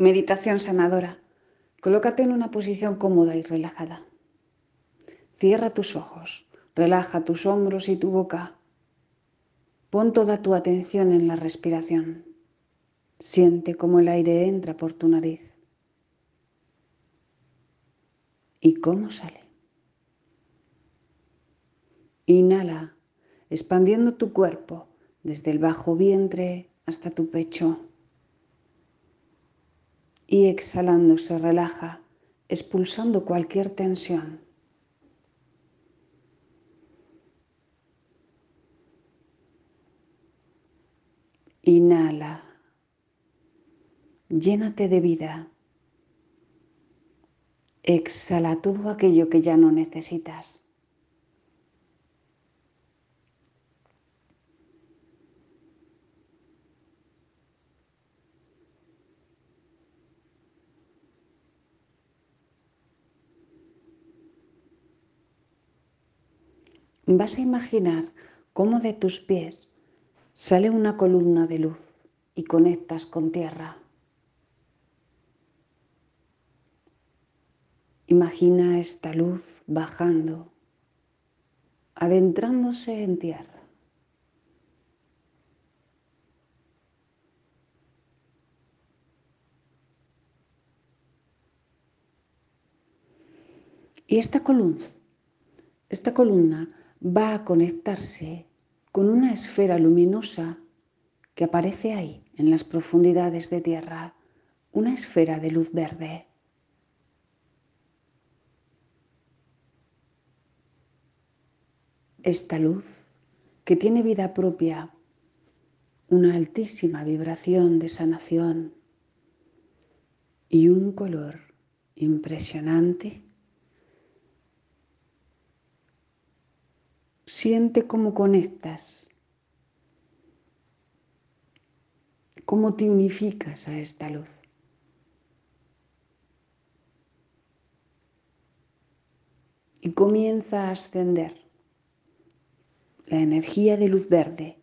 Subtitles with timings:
[0.00, 1.18] Meditación sanadora.
[1.82, 4.02] Colócate en una posición cómoda y relajada.
[5.34, 8.56] Cierra tus ojos, relaja tus hombros y tu boca.
[9.90, 12.24] Pon toda tu atención en la respiración.
[13.18, 15.52] Siente cómo el aire entra por tu nariz
[18.58, 19.40] y cómo sale.
[22.24, 22.96] Inhala,
[23.50, 24.88] expandiendo tu cuerpo
[25.24, 27.89] desde el bajo vientre hasta tu pecho.
[30.32, 32.02] Y exhalando se relaja,
[32.48, 34.38] expulsando cualquier tensión.
[41.62, 42.44] Inhala.
[44.28, 45.48] Llénate de vida.
[47.82, 50.59] Exhala todo aquello que ya no necesitas.
[67.12, 68.04] Vas a imaginar
[68.52, 69.68] cómo de tus pies
[70.32, 71.80] sale una columna de luz
[72.36, 73.76] y conectas con tierra.
[78.06, 80.52] Imagina esta luz bajando,
[81.96, 83.60] adentrándose en tierra.
[94.06, 94.86] Y esta columna,
[95.88, 96.68] esta columna
[97.00, 98.46] va a conectarse
[98.92, 100.58] con una esfera luminosa
[101.34, 104.14] que aparece ahí, en las profundidades de tierra,
[104.72, 106.26] una esfera de luz verde.
[112.22, 113.06] Esta luz,
[113.64, 114.94] que tiene vida propia,
[116.08, 118.74] una altísima vibración de sanación
[120.48, 121.54] y un color
[121.94, 123.22] impresionante,
[127.32, 129.08] Siente cómo conectas,
[132.44, 134.28] cómo te unificas a esta luz.
[139.80, 141.40] Y comienza a ascender
[143.06, 144.58] la energía de luz verde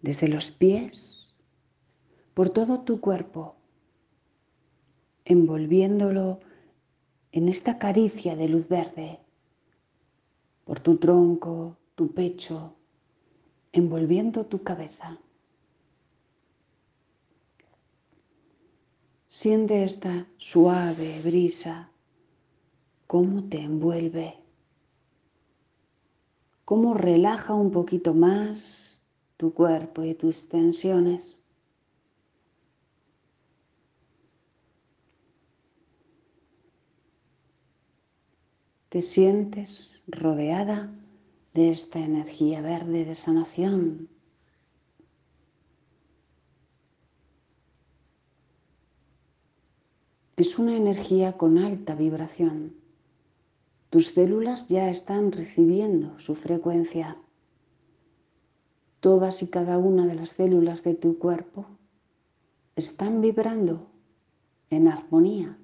[0.00, 1.34] desde los pies
[2.34, 3.56] por todo tu cuerpo,
[5.24, 6.38] envolviéndolo
[7.32, 9.18] en esta caricia de luz verde,
[10.64, 12.76] por tu tronco, tu pecho,
[13.72, 15.18] envolviendo tu cabeza.
[19.26, 21.90] Siente esta suave brisa,
[23.06, 24.38] cómo te envuelve,
[26.64, 29.02] cómo relaja un poquito más
[29.36, 31.36] tu cuerpo y tus tensiones.
[38.88, 40.96] Te sientes rodeada
[41.54, 44.08] de esta energía verde de sanación.
[50.36, 52.74] Es una energía con alta vibración.
[53.90, 57.18] Tus células ya están recibiendo su frecuencia.
[59.00, 61.66] Todas y cada una de las células de tu cuerpo
[62.76, 63.90] están vibrando
[64.70, 65.58] en armonía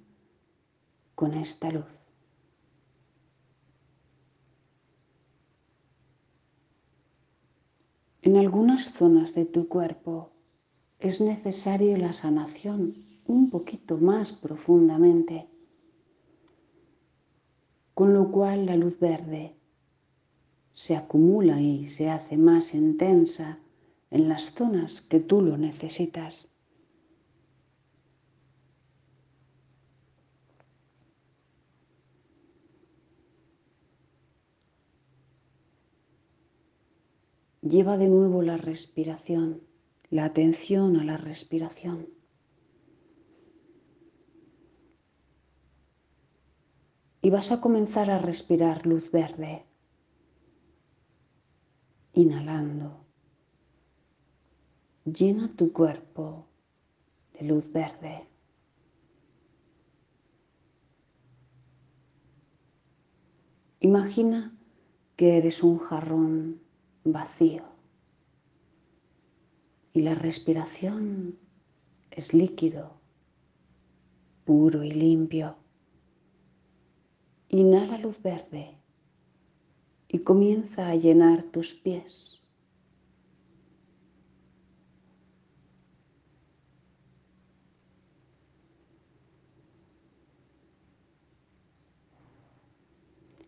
[1.14, 1.95] con esta luz.
[8.26, 10.32] En algunas zonas de tu cuerpo
[10.98, 15.48] es necesaria la sanación un poquito más profundamente,
[17.94, 19.54] con lo cual la luz verde
[20.72, 23.60] se acumula y se hace más intensa
[24.10, 26.52] en las zonas que tú lo necesitas.
[37.68, 39.60] Lleva de nuevo la respiración,
[40.10, 42.08] la atención a la respiración.
[47.22, 49.64] Y vas a comenzar a respirar luz verde,
[52.12, 53.04] inhalando.
[55.04, 56.46] Llena tu cuerpo
[57.32, 58.28] de luz verde.
[63.80, 64.56] Imagina
[65.16, 66.65] que eres un jarrón
[67.12, 67.64] vacío.
[69.92, 71.38] Y la respiración
[72.10, 73.00] es líquido,
[74.44, 75.56] puro y limpio.
[77.48, 78.76] Inhala luz verde
[80.08, 82.36] y comienza a llenar tus pies.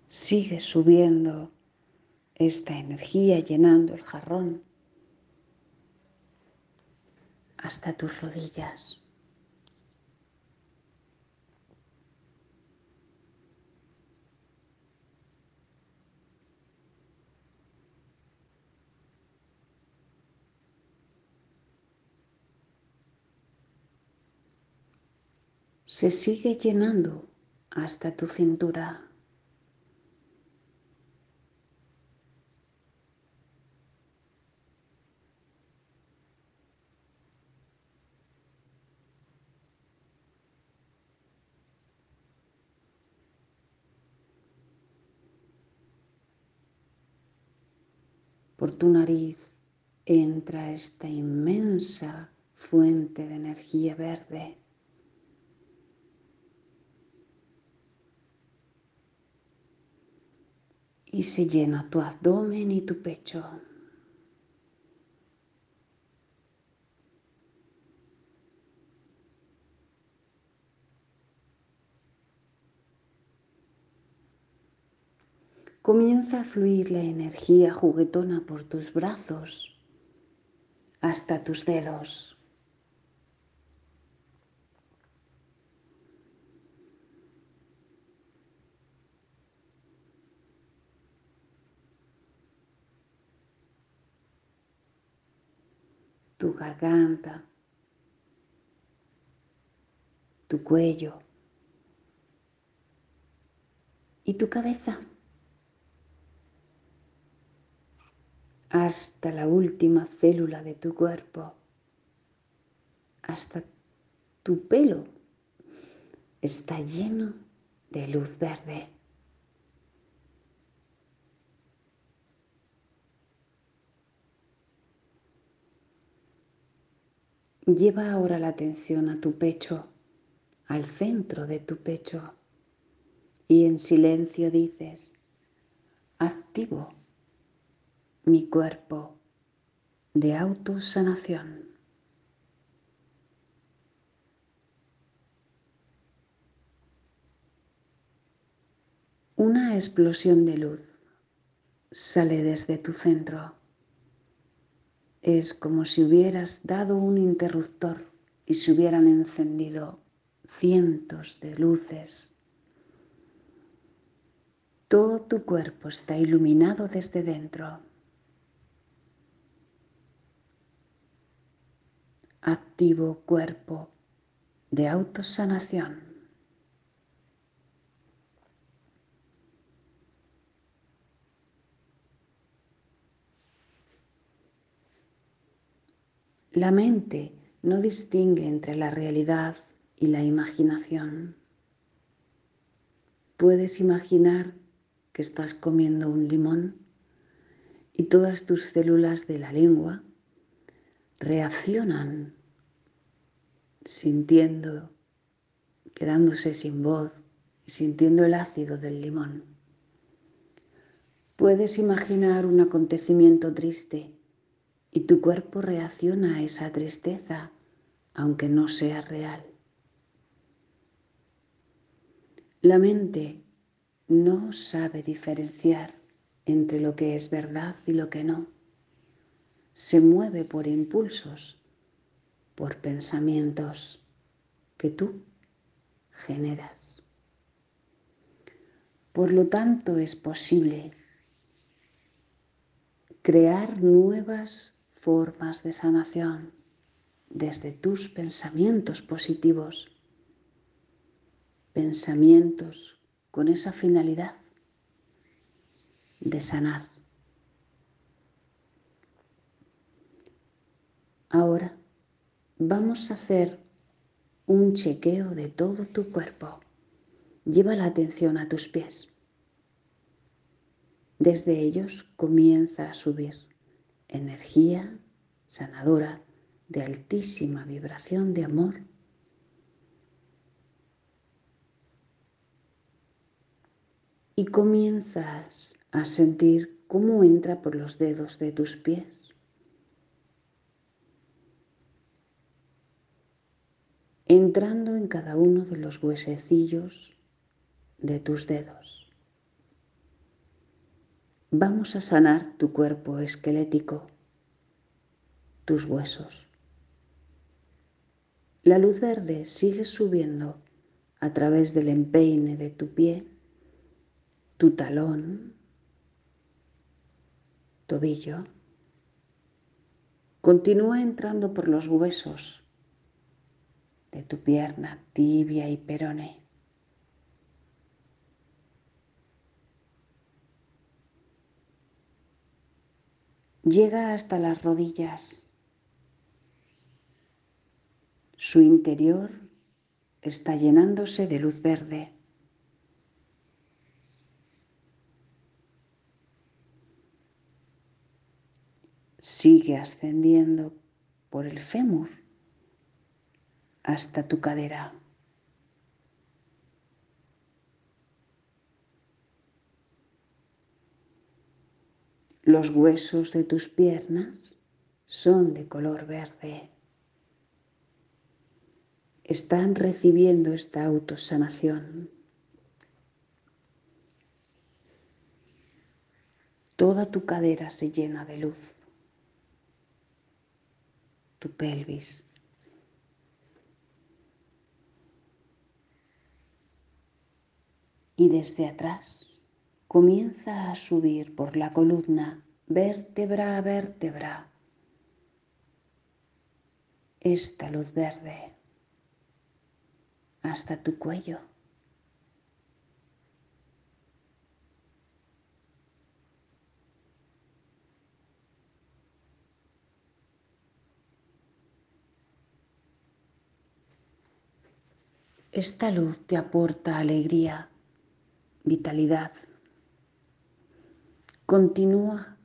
[0.06, 1.50] Sigue subiendo
[2.38, 4.62] esta energía llenando el jarrón
[7.56, 9.00] hasta tus rodillas.
[25.86, 27.26] Se sigue llenando
[27.70, 29.08] hasta tu cintura.
[48.78, 49.54] Tu nariz
[50.06, 54.56] entra esta inmensa fuente de energía verde.
[61.06, 63.44] Y se llena tu abdomen y tu pecho.
[75.88, 79.80] Comienza a fluir la energía juguetona por tus brazos
[81.00, 82.36] hasta tus dedos.
[96.36, 97.42] tu garganta,
[100.48, 101.18] tu cuello
[104.22, 105.00] y tu cabeza.
[108.70, 111.54] Hasta la última célula de tu cuerpo,
[113.22, 113.62] hasta
[114.42, 115.04] tu pelo
[116.42, 117.34] está lleno
[117.90, 118.88] de luz verde.
[127.66, 129.86] Lleva ahora la atención a tu pecho,
[130.66, 132.34] al centro de tu pecho,
[133.46, 135.18] y en silencio dices,
[136.18, 136.94] activo
[138.28, 139.16] mi cuerpo
[140.14, 141.68] de autosanación.
[149.36, 150.92] Una explosión de luz
[151.90, 153.54] sale desde tu centro.
[155.22, 158.04] Es como si hubieras dado un interruptor
[158.44, 160.00] y se hubieran encendido
[160.48, 162.34] cientos de luces.
[164.88, 167.87] Todo tu cuerpo está iluminado desde dentro.
[172.52, 173.90] Activo cuerpo
[174.70, 176.02] de autosanación.
[186.52, 189.56] La mente no distingue entre la realidad
[189.96, 191.36] y la imaginación.
[193.36, 194.54] Puedes imaginar
[195.12, 196.76] que estás comiendo un limón
[197.94, 200.02] y todas tus células de la lengua
[201.20, 202.37] reaccionan
[203.84, 204.90] sintiendo,
[205.94, 207.12] quedándose sin voz
[207.66, 209.44] y sintiendo el ácido del limón.
[211.36, 214.12] Puedes imaginar un acontecimiento triste
[214.90, 217.52] y tu cuerpo reacciona a esa tristeza
[218.14, 219.44] aunque no sea real.
[222.60, 223.44] La mente
[224.08, 225.94] no sabe diferenciar
[226.44, 228.48] entre lo que es verdad y lo que no
[229.74, 231.57] se mueve por impulsos,
[232.58, 234.00] por pensamientos
[234.76, 235.22] que tú
[236.10, 237.04] generas.
[239.12, 240.90] Por lo tanto, es posible
[243.22, 246.52] crear nuevas formas de sanación
[247.30, 249.92] desde tus pensamientos positivos,
[251.72, 252.98] pensamientos
[253.30, 254.34] con esa finalidad
[256.18, 256.88] de sanar.
[261.28, 261.77] Ahora
[262.58, 263.60] vamos a hacer
[264.46, 266.60] un chequeo de todo tu cuerpo.
[267.44, 269.08] Lleva la atención a tus pies.
[271.20, 273.34] Desde ellos comienza a subir
[274.08, 274.98] energía
[275.46, 276.20] sanadora
[276.68, 278.82] de altísima vibración de amor.
[284.34, 289.27] Y comienzas a sentir cómo entra por los dedos de tus pies
[294.30, 297.16] entrando en cada uno de los huesecillos
[297.96, 299.10] de tus dedos.
[301.50, 304.06] Vamos a sanar tu cuerpo esquelético,
[305.64, 306.46] tus huesos.
[308.62, 310.60] La luz verde sigue subiendo
[311.20, 313.26] a través del empeine de tu pie,
[314.58, 315.54] tu talón,
[317.86, 318.44] tobillo.
[320.42, 322.67] Continúa entrando por los huesos
[324.12, 326.42] de tu pierna, tibia y perone.
[333.62, 335.50] Llega hasta las rodillas.
[338.36, 339.30] Su interior
[340.22, 342.12] está llenándose de luz verde.
[349.18, 350.72] Sigue ascendiendo
[351.28, 352.08] por el fémur
[353.88, 354.92] hasta tu cadera.
[362.42, 364.58] Los huesos de tus piernas
[365.06, 366.68] son de color verde.
[369.24, 372.10] Están recibiendo esta autosanación.
[376.76, 378.76] Toda tu cadera se llena de luz.
[381.38, 382.27] Tu pelvis.
[388.18, 389.26] Y desde atrás
[389.86, 394.50] comienza a subir por la columna vértebra a vértebra
[397.20, 398.56] esta luz verde
[400.42, 401.38] hasta tu cuello.
[415.52, 417.68] Esta luz te aporta alegría,
[418.68, 419.32] vitalidad,
[421.48, 422.36] Continúa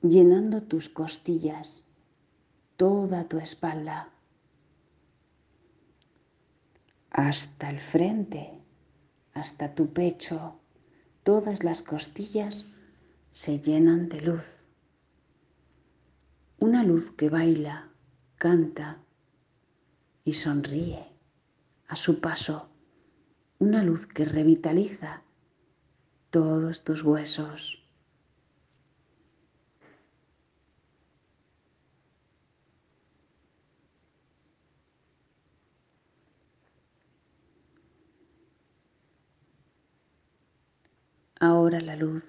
[0.00, 1.84] llenando tus costillas,
[2.78, 4.08] toda tu espalda,
[7.10, 8.58] hasta el frente,
[9.34, 10.62] hasta tu pecho.
[11.22, 12.68] Todas las costillas
[13.32, 14.64] se llenan de luz.
[16.58, 17.90] Una luz que baila,
[18.36, 19.04] canta
[20.24, 21.04] y sonríe
[21.86, 22.69] a su paso.
[23.62, 25.22] Una luz que revitaliza
[26.30, 27.84] todos tus huesos.
[41.38, 42.24] Ahora la luz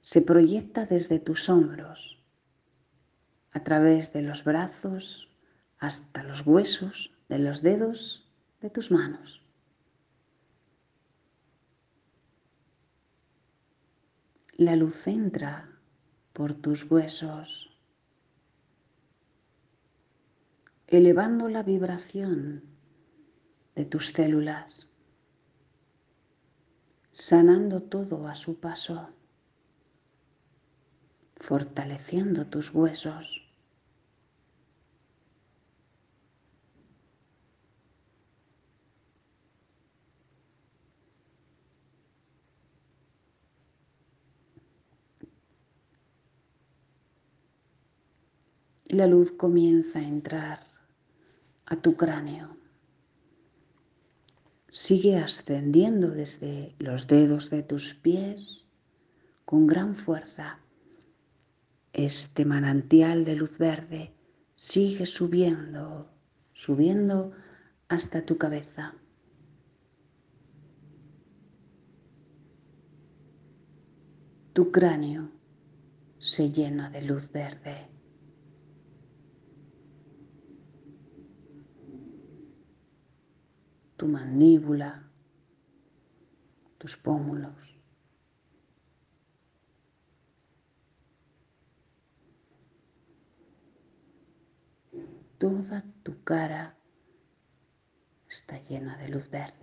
[0.00, 2.24] se proyecta desde tus hombros,
[3.50, 5.28] a través de los brazos,
[5.78, 8.26] hasta los huesos de los dedos
[8.62, 9.47] de tus manos.
[14.60, 15.70] La luz entra
[16.32, 17.78] por tus huesos,
[20.88, 22.64] elevando la vibración
[23.76, 24.90] de tus células,
[27.12, 29.10] sanando todo a su paso,
[31.36, 33.47] fortaleciendo tus huesos.
[48.88, 50.66] Y la luz comienza a entrar
[51.66, 52.56] a tu cráneo.
[54.70, 58.64] Sigue ascendiendo desde los dedos de tus pies
[59.44, 60.58] con gran fuerza.
[61.92, 64.12] Este manantial de luz verde
[64.56, 66.10] sigue subiendo,
[66.54, 67.32] subiendo
[67.88, 68.94] hasta tu cabeza.
[74.54, 75.30] Tu cráneo
[76.18, 77.97] se llena de luz verde.
[84.08, 85.08] Mandíbula,
[86.78, 87.78] tus pómulos.
[95.38, 96.76] Toda tu cara
[98.28, 99.54] está llena de luz verde.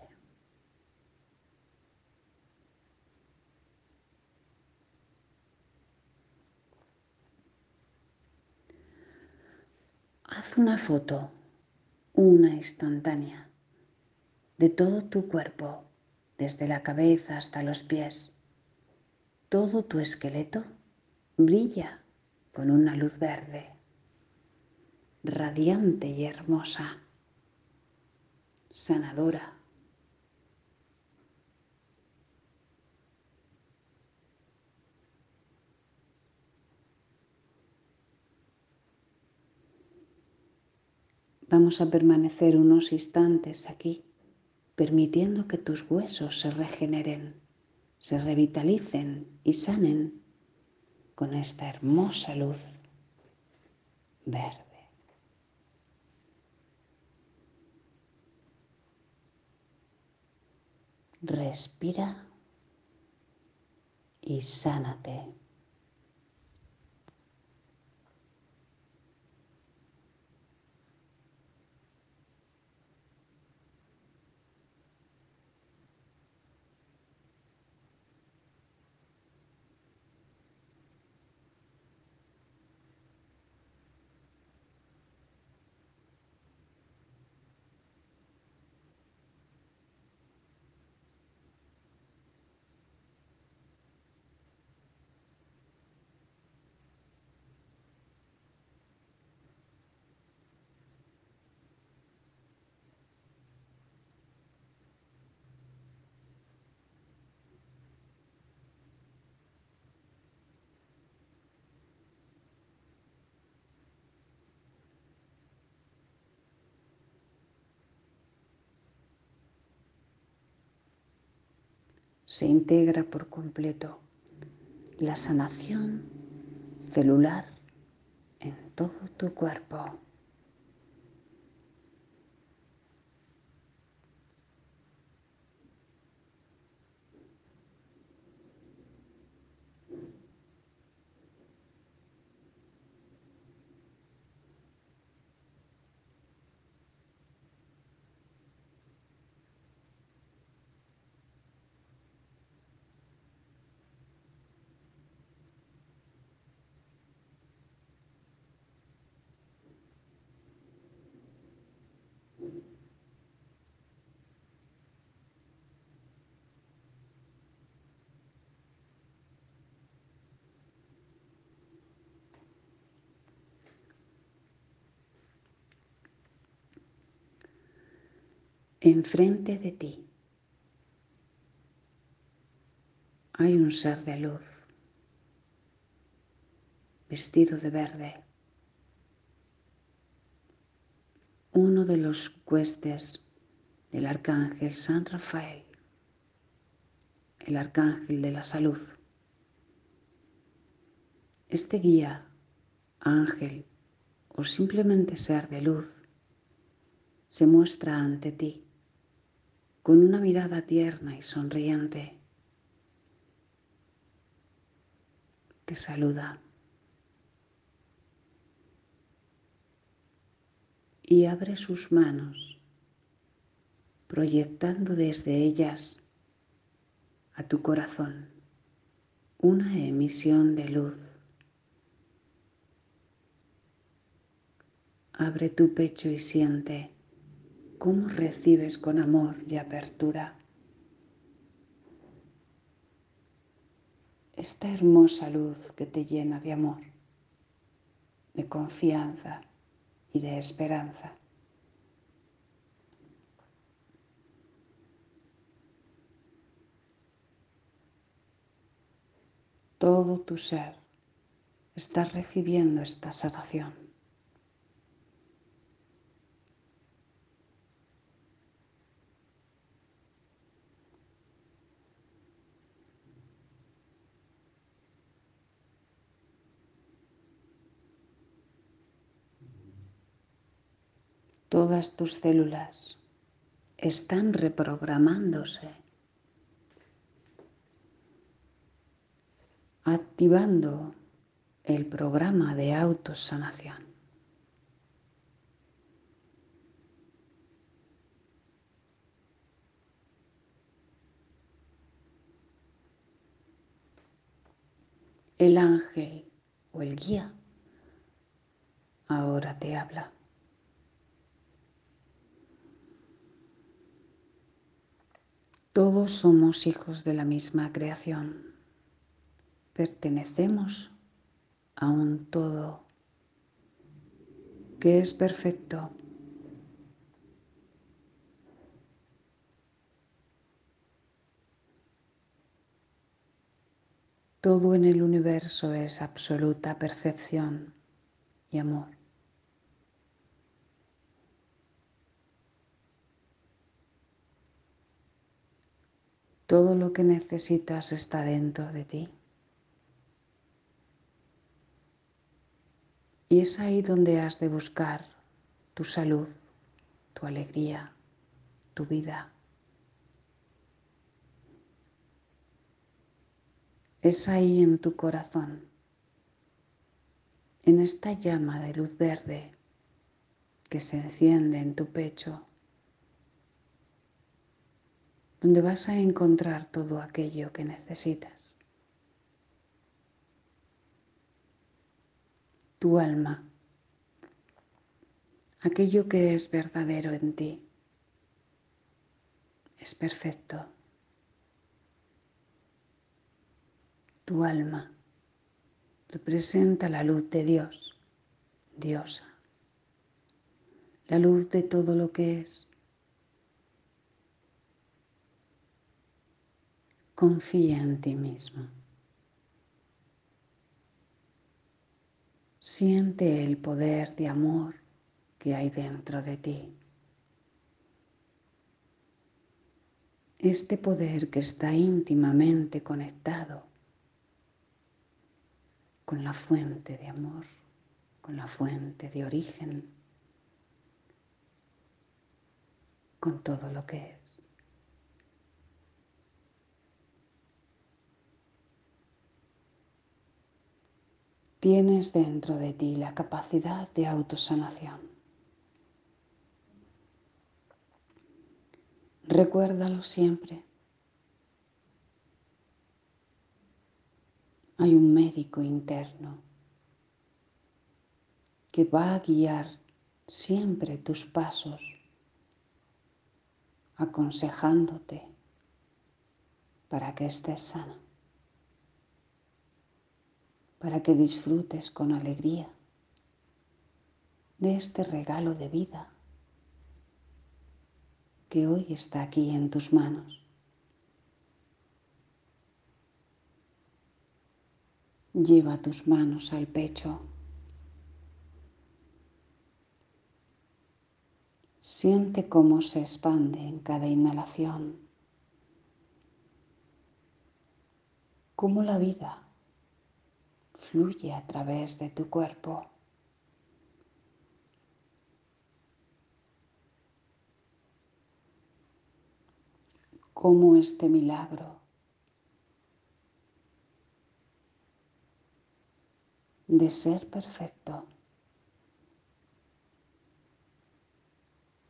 [10.24, 11.32] Haz una foto,
[12.14, 13.45] una instantánea
[14.58, 15.84] de todo tu cuerpo,
[16.38, 18.36] desde la cabeza hasta los pies.
[19.50, 20.64] Todo tu esqueleto
[21.38, 22.02] brilla
[22.54, 23.70] con una luz verde,
[25.24, 26.98] radiante y hermosa,
[28.70, 29.52] sanadora.
[41.48, 44.04] Vamos a permanecer unos instantes aquí
[44.76, 47.42] permitiendo que tus huesos se regeneren,
[47.98, 50.22] se revitalicen y sanen
[51.16, 52.60] con esta hermosa luz
[54.26, 54.66] verde.
[61.22, 62.28] Respira
[64.22, 65.45] y sánate.
[122.36, 124.02] Se integra por completo
[124.98, 126.04] la sanación
[126.82, 127.46] celular
[128.42, 130.02] en todo tu cuerpo.
[178.88, 180.08] Enfrente de ti
[183.34, 184.68] hay un ser de luz
[187.10, 188.24] vestido de verde.
[191.54, 193.28] Uno de los cuestes
[193.92, 195.66] del arcángel San Rafael,
[197.40, 198.78] el arcángel de la salud.
[201.48, 202.24] Este guía,
[203.00, 203.66] ángel
[204.28, 206.04] o simplemente ser de luz
[207.30, 208.65] se muestra ante ti
[209.86, 212.18] con una mirada tierna y sonriente.
[215.64, 216.42] Te saluda
[221.04, 222.58] y abre sus manos,
[224.08, 226.02] proyectando desde ellas
[227.36, 228.28] a tu corazón
[229.38, 231.20] una emisión de luz.
[235.14, 236.95] Abre tu pecho y siente
[237.86, 240.36] cómo recibes con amor y apertura
[244.36, 246.82] esta hermosa luz que te llena de amor,
[248.34, 249.42] de confianza
[250.12, 251.16] y de esperanza.
[259.78, 260.74] Todo tu ser
[261.76, 263.85] está recibiendo esta sanación.
[281.56, 282.98] Todas tus células
[283.78, 285.70] están reprogramándose,
[289.86, 290.94] activando
[291.64, 293.86] el programa de autosanación.
[305.38, 306.30] El ángel
[306.74, 307.34] o el guía
[309.08, 310.15] ahora te habla.
[315.76, 318.54] Todos somos hijos de la misma creación.
[319.74, 320.90] Pertenecemos
[321.76, 322.86] a un todo
[324.80, 325.92] que es perfecto.
[334.40, 337.74] Todo en el universo es absoluta perfección
[338.50, 338.95] y amor.
[346.56, 349.10] Todo lo que necesitas está dentro de ti.
[353.28, 355.04] Y es ahí donde has de buscar
[355.74, 356.30] tu salud,
[357.14, 357.92] tu alegría,
[358.74, 359.34] tu vida.
[364.02, 365.66] Es ahí en tu corazón,
[367.64, 369.52] en esta llama de luz verde
[370.70, 372.48] que se enciende en tu pecho,
[375.46, 378.34] donde vas a encontrar todo aquello que necesitas.
[382.80, 383.44] Tu alma,
[385.62, 387.62] aquello que es verdadero en ti,
[389.78, 390.66] es perfecto.
[394.26, 394.92] Tu alma
[396.10, 397.96] representa la luz de Dios,
[398.76, 399.28] diosa,
[401.08, 402.68] la luz de todo lo que es.
[407.16, 408.68] Confía en ti mismo.
[412.60, 414.76] Siente el poder de amor
[415.40, 416.76] que hay dentro de ti.
[420.40, 423.66] Este poder que está íntimamente conectado
[426.04, 427.46] con la fuente de amor,
[428.20, 429.90] con la fuente de origen,
[433.22, 434.25] con todo lo que es.
[441.66, 445.00] Tienes dentro de ti la capacidad de autosanación.
[449.24, 450.64] Recuérdalo siempre.
[454.78, 456.38] hay un médico interno
[458.72, 459.68] que va a guiar
[460.28, 461.82] siempre tus pasos,
[463.96, 465.28] aconsejándote
[466.90, 468.05] para que estés sano,
[470.80, 472.70] para que disfrutes con alegría
[474.58, 476.10] de este regalo de vida
[478.50, 480.42] que hoy está aquí en tus manos.
[485.34, 487.20] Lleva tus manos al pecho.
[491.80, 494.98] Siente cómo se expande en cada inhalación,
[498.56, 499.45] cómo la vida
[500.90, 502.86] fluye a través de tu cuerpo.
[510.34, 511.80] Cómo este milagro
[516.68, 518.06] de ser perfecto,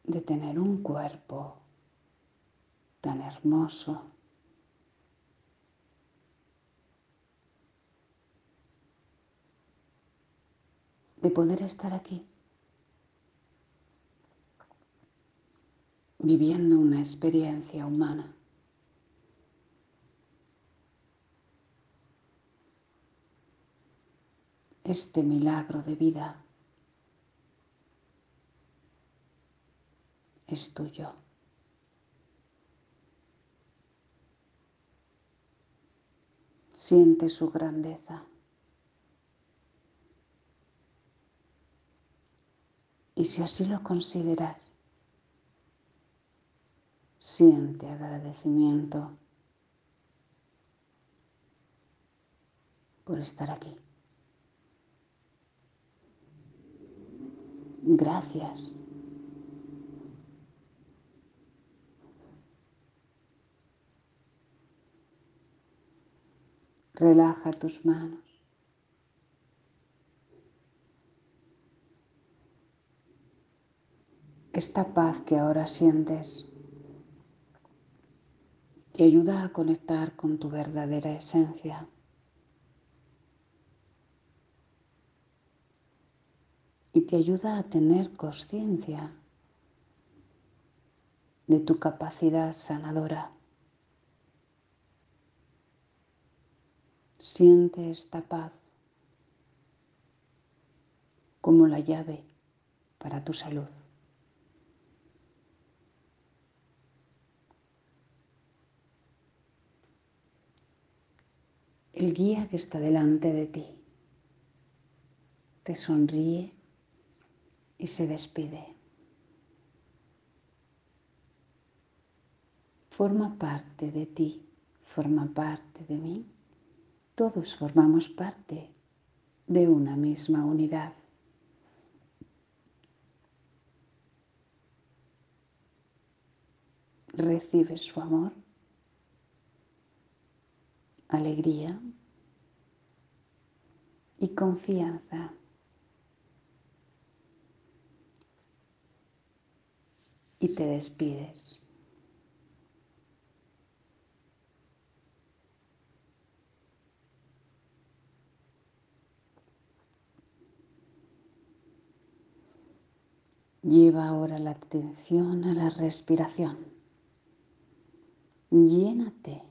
[0.03, 1.57] de tener un cuerpo
[3.01, 4.14] tan hermoso.
[11.25, 12.23] De poder estar aquí,
[16.19, 18.31] viviendo una experiencia humana.
[24.83, 26.45] este milagro de vida
[30.45, 31.11] es tuyo.
[36.71, 38.23] Siente su grandeza.
[43.15, 44.73] Y si así lo consideras,
[47.17, 49.17] siente agradecimiento
[53.05, 53.75] por estar aquí.
[57.83, 58.75] Gracias.
[66.95, 68.24] Relaja tus manos.
[74.55, 76.49] Esta paz que ahora sientes
[78.93, 81.89] te ayuda a conectar con tu verdadera esencia.
[86.93, 89.11] y te ayuda a tener conciencia
[91.45, 93.33] de tu capacidad sanadora.
[97.17, 98.53] Siente esta paz
[101.41, 102.23] como la llave
[102.97, 103.67] para tu salud.
[111.95, 113.65] El guía que está delante de ti
[115.63, 116.51] te sonríe
[117.77, 118.75] y se despide.
[122.89, 124.45] Forma parte de ti
[124.85, 126.25] forma parte de mí.
[127.15, 128.69] Todos formamos parte
[129.47, 130.93] de una misma unidad.
[137.07, 138.33] Recibe su amor,
[141.15, 141.79] alegría
[144.19, 145.33] y confianza.
[150.39, 151.61] Y te despides.
[163.63, 166.57] Lleva ahora la atención a la respiración.
[168.51, 169.41] Llénate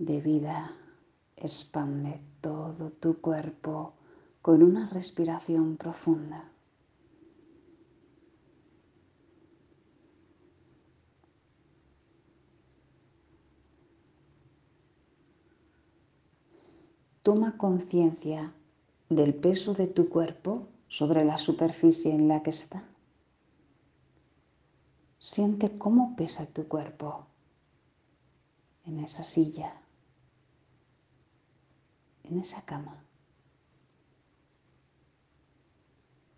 [0.00, 0.74] de vida.
[1.36, 3.92] Expande todo tu cuerpo
[4.42, 6.50] con una respiración profunda.
[17.22, 18.54] Toma conciencia
[19.10, 22.82] del peso de tu cuerpo sobre la superficie en la que está.
[25.18, 27.26] Siente cómo pesa tu cuerpo
[28.86, 29.79] en esa silla,
[32.30, 33.04] en esa cama.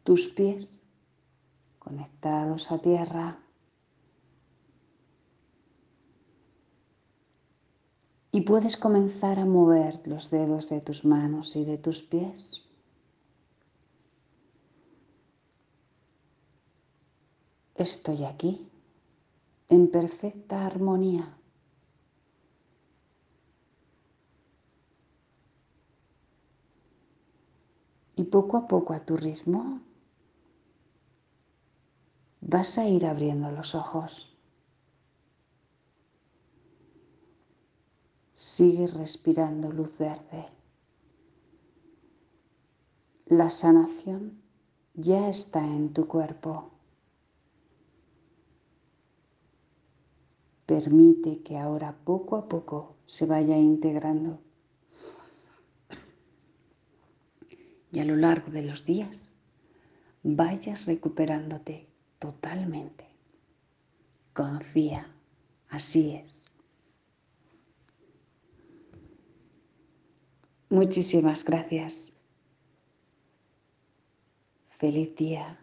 [0.04, 0.78] Tus pies
[1.78, 3.38] conectados a tierra.
[8.30, 12.62] Y puedes comenzar a mover los dedos de tus manos y de tus pies.
[17.74, 18.70] Estoy aquí
[19.68, 21.36] en perfecta armonía.
[28.22, 29.80] Y poco a poco a tu ritmo
[32.40, 34.32] vas a ir abriendo los ojos.
[38.32, 40.46] Sigue respirando luz verde.
[43.26, 44.40] La sanación
[44.94, 46.70] ya está en tu cuerpo.
[50.64, 54.38] Permite que ahora poco a poco se vaya integrando.
[57.92, 59.32] Y a lo largo de los días
[60.22, 61.86] vayas recuperándote
[62.18, 63.06] totalmente.
[64.32, 65.06] Confía,
[65.68, 66.44] así es.
[70.70, 72.16] Muchísimas gracias.
[74.70, 75.61] Feliz día.